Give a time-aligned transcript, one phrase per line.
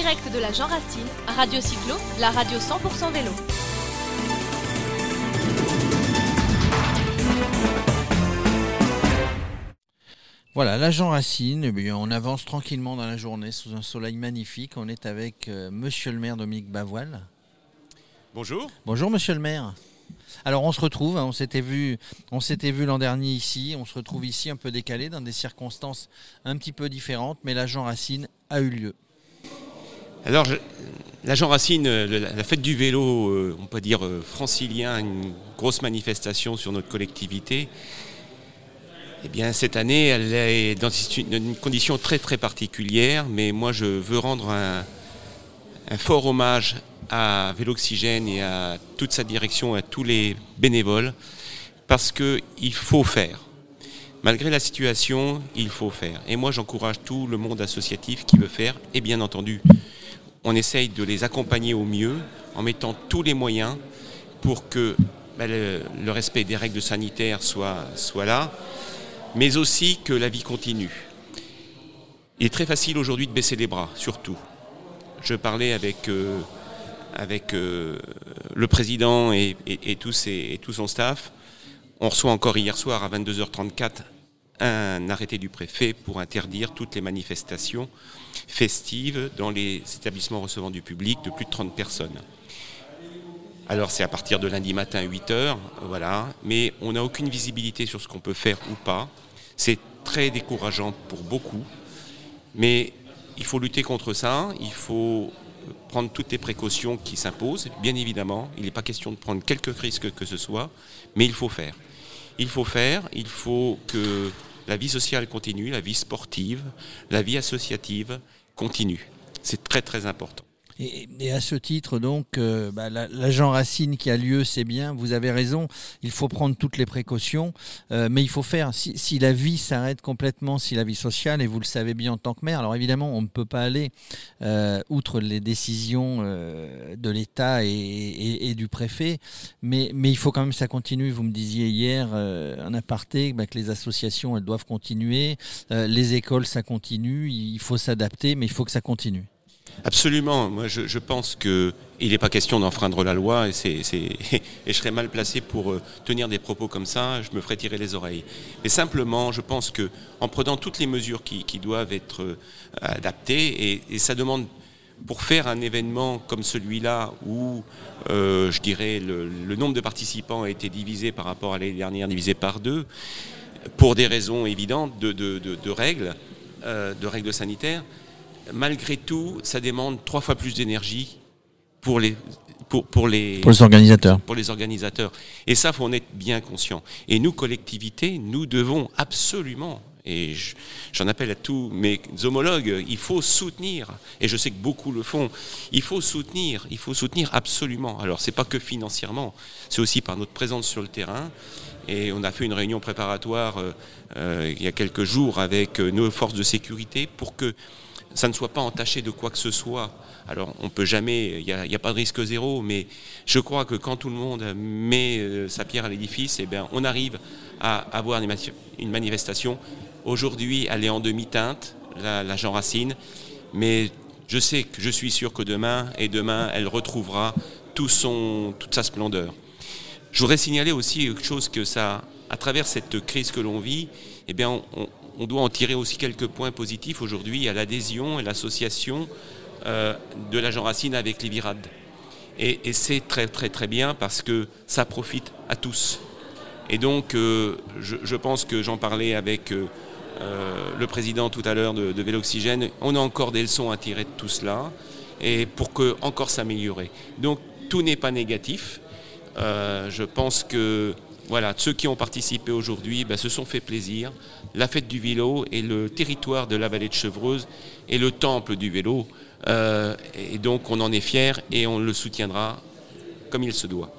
[0.00, 3.32] direct de la Jean Racine, Radio Cyclo, la radio 100% vélo.
[10.54, 14.74] Voilà, l'agent Racine, eh bien, on avance tranquillement dans la journée sous un soleil magnifique.
[14.76, 17.26] On est avec euh, monsieur le maire Dominique Bavoil.
[18.34, 18.70] Bonjour.
[18.86, 19.74] Bonjour monsieur le maire.
[20.44, 21.98] Alors on se retrouve, hein, on s'était vu,
[22.30, 25.32] on s'était vu l'an dernier ici, on se retrouve ici un peu décalé dans des
[25.32, 26.08] circonstances
[26.44, 28.94] un petit peu différentes, mais l'agent Racine a eu lieu.
[30.24, 30.46] Alors,
[31.24, 35.80] l'agent Racine, euh, la fête du vélo, euh, on peut dire euh, francilien, une grosse
[35.80, 37.68] manifestation sur notre collectivité.
[39.24, 43.84] Eh bien, cette année, elle est dans une condition très très particulière, mais moi je
[43.84, 44.84] veux rendre un,
[45.90, 46.76] un fort hommage
[47.10, 51.14] à Véloxygène et à toute sa direction, à tous les bénévoles,
[51.86, 53.40] parce qu'il faut faire.
[54.22, 56.20] Malgré la situation, il faut faire.
[56.26, 58.74] Et moi, j'encourage tout le monde associatif qui veut faire.
[58.92, 59.62] Et bien entendu,
[60.44, 62.16] on essaye de les accompagner au mieux
[62.54, 63.76] en mettant tous les moyens
[64.40, 64.96] pour que
[65.38, 67.86] ben, le, respect des règles sanitaires soit,
[68.24, 68.50] là,
[69.34, 70.90] mais aussi que la vie continue.
[72.40, 74.36] Il est très facile aujourd'hui de baisser les bras, surtout.
[75.22, 76.38] Je parlais avec, euh,
[77.54, 77.98] euh,
[78.54, 81.32] le président et, et- et ses- et tout son staff.
[82.00, 84.04] On reçoit encore hier soir à 22h34
[84.60, 87.88] un arrêté du préfet pour interdire toutes les manifestations
[88.46, 92.20] festives dans les établissements recevant du public de plus de 30 personnes.
[93.68, 98.00] Alors c'est à partir de lundi matin 8h, voilà, mais on n'a aucune visibilité sur
[98.00, 99.08] ce qu'on peut faire ou pas.
[99.56, 101.62] C'est très décourageant pour beaucoup,
[102.54, 102.94] mais
[103.36, 105.30] il faut lutter contre ça, il faut
[105.88, 108.50] prendre toutes les précautions qui s'imposent, bien évidemment.
[108.56, 110.70] Il n'est pas question de prendre quelque risque que ce soit,
[111.14, 111.74] mais il faut faire.
[112.38, 114.30] Il faut faire, il faut que
[114.68, 116.62] la vie sociale continue, la vie sportive,
[117.10, 118.20] la vie associative
[118.54, 119.10] continue.
[119.42, 120.44] C'est très très important.
[120.78, 124.64] Et, et à ce titre, donc, euh, bah, la- l'agent Racine qui a lieu, c'est
[124.64, 125.66] bien, vous avez raison,
[126.02, 127.52] il faut prendre toutes les précautions,
[127.90, 131.42] euh, mais il faut faire, si, si la vie s'arrête complètement, si la vie sociale,
[131.42, 133.62] et vous le savez bien en tant que maire, alors évidemment, on ne peut pas
[133.62, 133.90] aller,
[134.42, 139.18] euh, outre les décisions euh, de l'État et, et- et du préfet,
[139.62, 141.10] mais, mais il faut quand même que ça continue.
[141.10, 145.36] Vous me disiez hier, euh, en aparté, bah, que les associations, elles doivent continuer,
[145.72, 149.24] euh, les écoles, ça continue, il faut s'adapter, mais il faut que ça continue.
[149.84, 150.50] Absolument.
[150.50, 153.82] Moi, je, pense que il n'est pas question d'enfreindre la loi et,
[154.66, 157.22] je serais mal placé pour euh, tenir des propos comme ça.
[157.22, 158.24] Je me ferais tirer les oreilles.
[158.62, 159.88] Mais simplement, je pense que
[160.20, 162.36] en prenant toutes les mesures qui, doivent être euh,
[162.80, 164.46] adaptées, et, ça demande
[165.06, 167.62] pour faire un événement comme celui-là où,
[168.10, 172.08] euh, je dirais, le, nombre de participants a été divisé par rapport à l'année dernière,
[172.08, 172.84] divisé par deux,
[173.76, 176.16] pour des raisons évidentes de, règles,
[176.64, 177.84] de règles sanitaires
[178.52, 181.18] malgré tout, ça demande trois fois plus d'énergie
[181.80, 182.16] pour les,
[182.68, 184.20] pour, pour les, Pour les organisateurs.
[184.20, 185.12] pour les organisateurs.
[185.46, 186.82] Et ça, faut en être bien conscient.
[187.08, 190.54] Et nous, collectivités, nous devons absolument, et je-
[190.92, 193.88] j'en appelle à tous mes homologues, il faut soutenir,
[194.20, 195.30] et je sais que beaucoup le font,
[195.72, 197.98] il faut soutenir, il faut soutenir absolument.
[198.00, 199.34] Alors, c'est pas que financièrement,
[199.68, 201.30] c'est aussi par notre présence sur le terrain.
[201.90, 203.72] Et on a fait une réunion préparatoire euh,
[204.18, 207.54] euh, il y a quelques jours avec euh, nos forces de sécurité pour que
[208.14, 209.90] ça ne soit pas entaché de quoi que ce soit.
[210.26, 212.86] Alors, on peut jamais, il n'y a, pas de risque zéro, mais
[213.24, 216.68] je crois que quand tout le monde met euh, sa pierre à l'édifice, eh bien,
[216.72, 217.18] on arrive
[217.60, 219.58] à avoir une mani- une manifestation.
[220.04, 222.94] Aujourd'hui, elle est en demi-teinte, la, la Jean Racine,
[223.54, 223.90] mais
[224.26, 227.34] je sais je suis sûr que demain, et demain, elle retrouvera
[227.74, 227.90] toute
[228.70, 229.32] sa splendeur.
[230.12, 233.88] Je voudrais signaler aussi quelque chose que ça, à travers cette crise que l'on vit,
[234.26, 234.88] eh bien, on,
[235.18, 239.08] on- doit en tirer aussi quelques points positifs aujourd'hui à l'adhésion et l'association
[239.66, 239.94] euh,
[240.30, 241.66] de l'agent Racine avec les virades.
[242.38, 245.98] Et, et c'est très très très bien parce que ça profite à tous.
[246.70, 249.66] Et donc, euh, je, pense que j'en parlais avec euh,
[250.78, 254.04] le président tout à l'heure de, de Véloxygène, on a encore des leçons à tirer
[254.04, 254.70] de tout cela
[255.20, 256.90] et pour que encore s'améliorer.
[257.18, 258.80] Donc, tout n'est pas négatif.
[259.36, 260.94] Je pense que
[261.28, 264.12] voilà, ceux qui ont participé aujourd'hui ben, se sont fait plaisir.
[264.54, 267.46] La fête du vélo et le territoire de la vallée de Chevreuse
[267.88, 269.06] est le temple du vélo.
[269.46, 272.60] Euh, et donc on en est fiers et on le soutiendra
[273.30, 273.92] comme il se doit.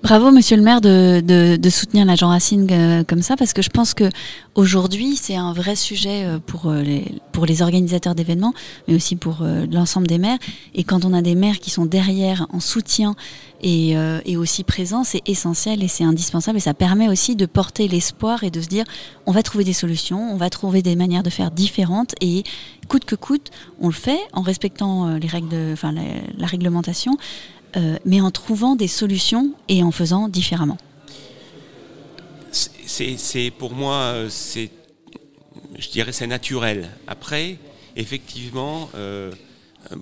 [0.00, 3.62] Bravo, Monsieur le maire, de, de, de soutenir l'agent Racine euh, comme ça, parce que
[3.62, 4.08] je pense que
[4.54, 8.54] aujourd'hui, c'est un vrai sujet euh, pour euh, les, pour les organisateurs d'événements,
[8.86, 10.38] mais aussi pour l'ensemble des maires.
[10.74, 13.16] Et quand on a des maires qui sont derrière, en soutien
[13.60, 16.58] et, et aussi présents, c'est essentiel et c'est indispensable.
[16.58, 18.84] Et ça permet aussi de porter l'espoir et de se dire,
[19.26, 22.42] on va trouver des solutions, on va trouver des manières de faire différentes et
[22.88, 26.02] coûte que coûte, on le fait en respectant les règles, de, enfin la,
[26.36, 27.16] la réglementation.
[27.76, 30.78] Euh, mais en trouvant des solutions et en faisant différemment.
[32.50, 34.70] C'est pour moi, euh, c'est,
[35.78, 36.88] je dirais, c'est naturel.
[37.06, 37.58] Après,
[37.94, 39.30] effectivement, euh,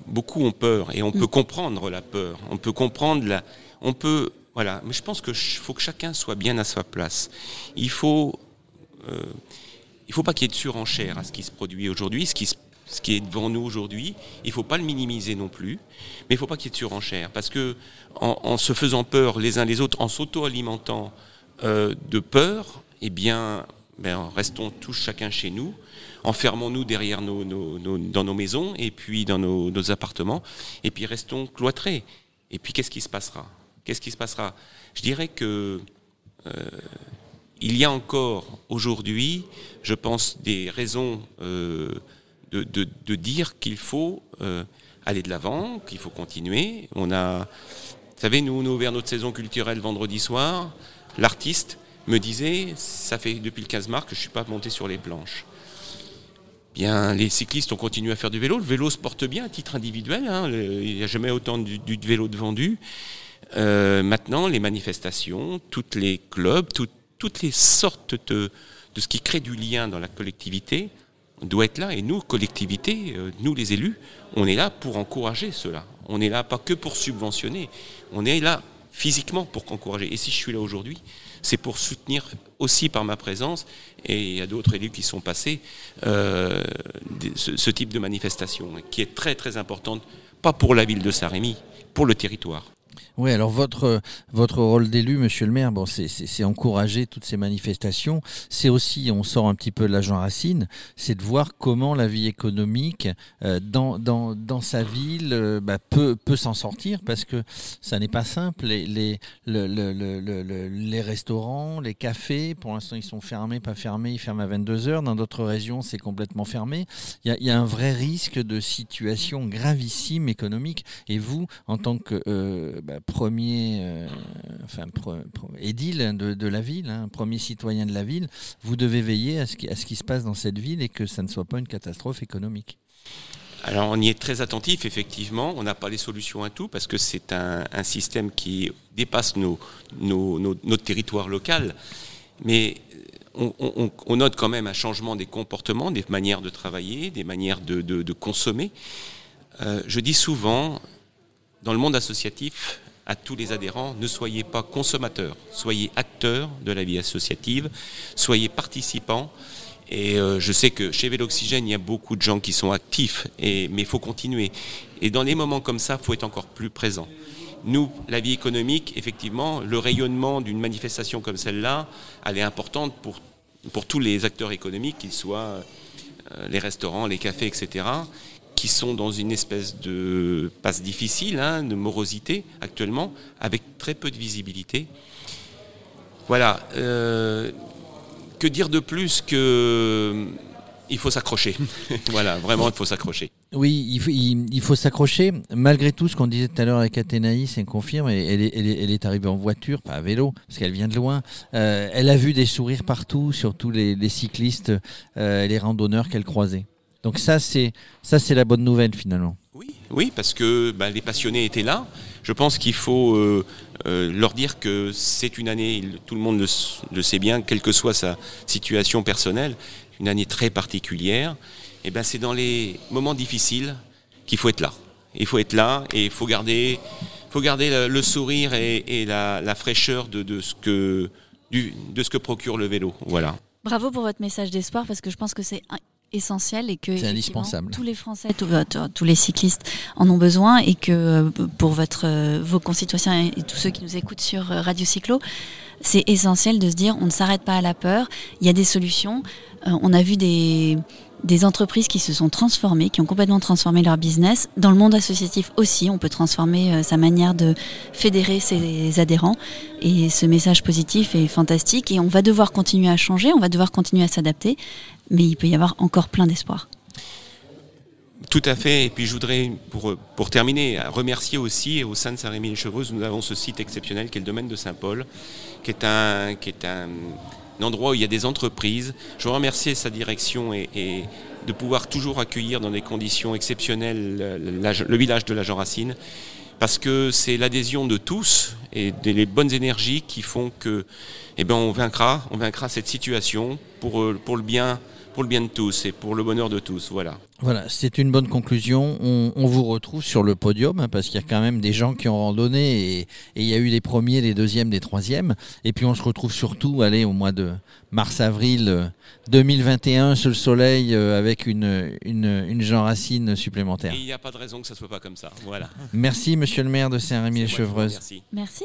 [0.07, 1.29] beaucoup ont peur et on peut mm.
[1.29, 2.39] comprendre la peur.
[2.51, 3.43] On peut comprendre la,
[3.81, 4.81] on peut, voilà.
[4.87, 7.31] Mais je pense que faut que chacun soit bien à sa place.
[7.75, 8.39] Il faut,
[10.07, 12.35] il faut pas qu'il y ait de surenchère à ce qui se produit aujourd'hui, ce
[12.35, 12.55] qui se
[12.87, 14.15] ce qui est devant nous aujourd'hui.
[14.45, 15.79] Il ne faut pas le minimiser non plus,
[16.29, 17.77] mais il ne faut pas qu'il y ait de surenchère, parce que
[18.15, 21.13] en, se faisant peur les uns les autres, en s'auto-alimentant
[21.65, 23.67] euh, de peur, eh bien,
[23.99, 25.75] ben, restons tous chacun chez nous,
[26.25, 30.43] enfermons-nous derrière nos, dans nos maisons et puis dans nos, appartements,
[30.85, 32.05] et puis restons cloîtrés.
[32.51, 33.47] Et puis qu'est-ce qui se passera?
[33.85, 34.55] Qu'est-ce qui se passera?
[34.95, 35.81] Je dirais que
[36.47, 36.71] euh,
[37.61, 39.45] il y a encore aujourd'hui,
[39.83, 41.95] je pense, des raisons euh,
[42.53, 44.65] de, dire qu'il faut euh,
[45.05, 46.89] aller de l'avant, qu'il faut continuer.
[46.95, 50.75] On a, vous savez, nous, on a ouvert notre saison culturelle vendredi soir.
[51.19, 54.71] L'artiste me disait, ça fait depuis le 15 mars que je ne suis pas monté
[54.71, 55.45] sur les planches.
[56.75, 58.59] Bien, les cyclistes ont continué à faire du vélo.
[58.59, 60.27] Le vélo se porte bien à titre individuel.
[60.29, 60.51] Hein.
[60.51, 62.79] il n'y a jamais autant du, vélo de vendu.
[63.57, 66.69] Euh, maintenant, les manifestations, tous les clubs,
[67.19, 68.51] toutes les sortes de,
[68.95, 70.91] de ce qui crée du lien dans la collectivité
[71.43, 71.93] doit être là.
[71.95, 73.99] Et nous, collectivités, euh, nous les élus,
[74.35, 75.85] on est là pour encourager cela.
[76.09, 77.69] On est là pas que pour subventionner,
[78.13, 80.13] on est là physiquement pour encourager.
[80.13, 80.99] Et si je suis là aujourd'hui,
[81.43, 82.25] c'est pour soutenir
[82.59, 83.67] aussi par ma présence,
[84.05, 85.61] et il y a d'autres élus qui sont passés,
[86.07, 86.65] euh,
[87.35, 90.03] ce, ce, type de manifestation, qui est très très importante,
[90.41, 91.57] pas pour la ville de Saint-Rémy,
[91.93, 92.65] pour le territoire.
[93.17, 94.01] Oui, alors votre,
[94.33, 98.21] votre rôle d'élu, monsieur le maire, bon, c'est encourager toutes ces manifestations.
[98.51, 102.07] C'est aussi, on sort un petit peu de l'agent Racine, c'est de voir comment la
[102.07, 103.09] vie économique
[103.43, 107.43] euh, dans, dans, dans, sa ville euh, bah, peut, peut s'en sortir parce que
[107.81, 108.67] ça n'est pas simple.
[108.67, 114.13] Les, les, le, le, les restaurants, les cafés, pour l'instant, ils sont fermés, pas fermés,
[114.13, 115.03] ils ferment à 22 heures.
[115.03, 116.87] Dans d'autres régions, c'est complètement fermé.
[117.25, 120.85] Il y, a, y, a, un vrai risque de situation gravissime économique.
[121.09, 124.07] Et vous, en tant que euh, bah, premier euh,
[124.65, 124.85] enfin,
[125.59, 128.29] édile de, la ville, hein, premier citoyen de la ville,
[128.63, 131.29] vous devez veiller à ce, qui, se passe dans cette ville et que ça ne
[131.29, 132.79] soit pas une catastrophe économique.
[133.65, 135.53] Alors on y est très attentif, effectivement.
[135.57, 139.59] On n'a pas les solutions à tout parce que c'est un, système qui dépasse nos,
[140.01, 141.75] notre territoire local.
[142.45, 142.77] Mais
[143.35, 148.13] on, note quand même un changement des comportements, des manières de travailler, des manières de,
[148.13, 148.71] consommer.
[149.63, 150.81] Euh, je dis souvent,
[151.67, 156.71] dans le monde associatif, à tous les adhérents, ne soyez pas consommateurs, soyez acteurs de
[156.71, 157.69] la vie associative,
[158.15, 159.33] soyez participants.
[159.89, 162.71] Et euh, je sais que chez Véloxygène, il y a beaucoup de gens qui sont
[162.71, 164.53] actifs, mais il faut continuer.
[165.03, 167.09] Et dans les moments comme ça, il faut être encore plus présent.
[167.65, 171.89] Nous, la vie économique, effectivement, le rayonnement d'une manifestation comme celle-là,
[172.25, 173.21] elle est importante pour,
[173.73, 175.65] pour tous les acteurs économiques, qu'ils soient
[176.33, 177.85] euh, les restaurants, les cafés, etc
[178.57, 184.11] qui sont dans une espèce de passe difficile, hein, de morosité actuellement, avec très peu
[184.11, 184.87] de visibilité.
[186.27, 186.61] Voilà.
[186.75, 187.53] Euh,
[188.39, 190.27] que dire de plus que euh,
[190.91, 191.57] il faut s'accrocher.
[192.11, 193.31] voilà, vraiment, il faut s'accrocher.
[193.53, 194.01] Oui,
[194.51, 195.33] il faut, s'accrocher.
[195.55, 198.91] Malgré tout, ce qu'on disait tout à l'heure avec Athénaïs, elle confirme, elle, est, elle,
[198.91, 201.23] est, arrivée en voiture, pas à vélo, parce qu'elle vient de loin.
[201.55, 204.73] Euh, elle a vu des sourires partout, surtout les, les cyclistes,
[205.17, 206.67] les randonneurs qu'elle croisait.
[207.07, 207.73] Donc ça, c'est
[208.03, 209.37] ça, c'est la bonne nouvelle finalement.
[209.55, 211.87] Oui, oui, parce que bah, les passionnés étaient là.
[212.25, 213.47] Je pense qu'il faut euh,
[213.87, 217.71] euh, leur dire que c'est une année, tout le monde le, sait bien, quelle que
[217.71, 219.55] soit sa situation personnelle,
[220.01, 221.37] une année très particulière.
[221.85, 223.77] Et ben c'est dans les moments difficiles
[224.27, 224.73] qu'il faut être là.
[225.15, 226.81] Il faut être là et il faut garder,
[227.31, 231.09] faut garder le, sourire et, la, fraîcheur de, de, ce que,
[231.53, 232.95] du, de ce que procure le vélo.
[233.07, 233.37] Voilà.
[233.63, 235.63] Bravo pour votre message d'espoir parce que je pense que c'est
[236.13, 237.71] essentiel et que indispensable.
[237.71, 239.63] tous les Français, euh, tous, les cyclistes
[239.97, 243.83] en ont besoin et que euh, pour votre, euh, vos concitoyens et tous ceux qui
[243.83, 245.21] nous écoutent sur Radio Cyclo,
[245.81, 248.09] c'est essentiel de se dire on ne s'arrête pas à la peur,
[248.41, 249.23] il y a des solutions.
[249.67, 250.79] on a vu des,
[251.25, 254.49] des entreprises qui se sont transformées, qui ont complètement transformé leur business.
[254.57, 257.55] Dans le monde associatif aussi, on peut transformer euh, sa manière de
[257.93, 259.37] fédérer ses adhérents.
[259.81, 261.91] Et ce message positif est fantastique.
[261.91, 264.57] Et on va devoir continuer à changer, on va devoir continuer à s'adapter.
[265.11, 266.69] Mais il peut y avoir encore plein d'espoir.
[268.31, 268.87] Tout à fait.
[268.87, 273.21] Et puis je voudrais, pour, pour terminer, remercier aussi au sein de Saint-Rémy-les-Chevreuse, nous avons
[273.21, 275.07] ce site exceptionnel qui est le domaine de Saint-Paul,
[275.63, 276.89] qui est un, qui est un
[277.61, 278.95] un endroit où il y a des entreprises.
[279.19, 281.05] Je veux remercier sa direction et,
[281.47, 285.95] de pouvoir toujours accueillir dans des conditions exceptionnelles le village de la Jean Racine,
[286.59, 290.85] parce que c'est l'adhésion de tous et des bonnes énergies qui font que,
[291.39, 294.81] eh ben, on vaincra, on vaincra cette situation pour, pour le bien
[295.17, 296.91] pour le bien de tous et pour le bonheur de tous.
[296.93, 297.19] Voilà.
[297.41, 298.99] Voilà, c'est une bonne conclusion.
[299.01, 301.95] On, vous retrouve sur le podium hein, parce qu'il y a quand même des gens
[301.95, 305.35] qui ont randonné et, il y a eu les premiers, les deuxièmes, les troisièmes.
[305.65, 307.55] Et puis on se retrouve surtout allez, au mois de
[307.93, 308.93] mars-avril
[309.31, 313.95] 2021 euh, sous le soleil euh, avec une, une, Jean Racine supplémentaire.
[313.95, 315.33] il n'y a pas de raison que ça ne soit pas comme ça.
[315.47, 315.71] Voilà.
[315.95, 317.95] Merci, monsieur le maire de Saint-Rémy-les-Chevreuses.
[317.95, 318.23] Merci.
[318.35, 318.65] Merci.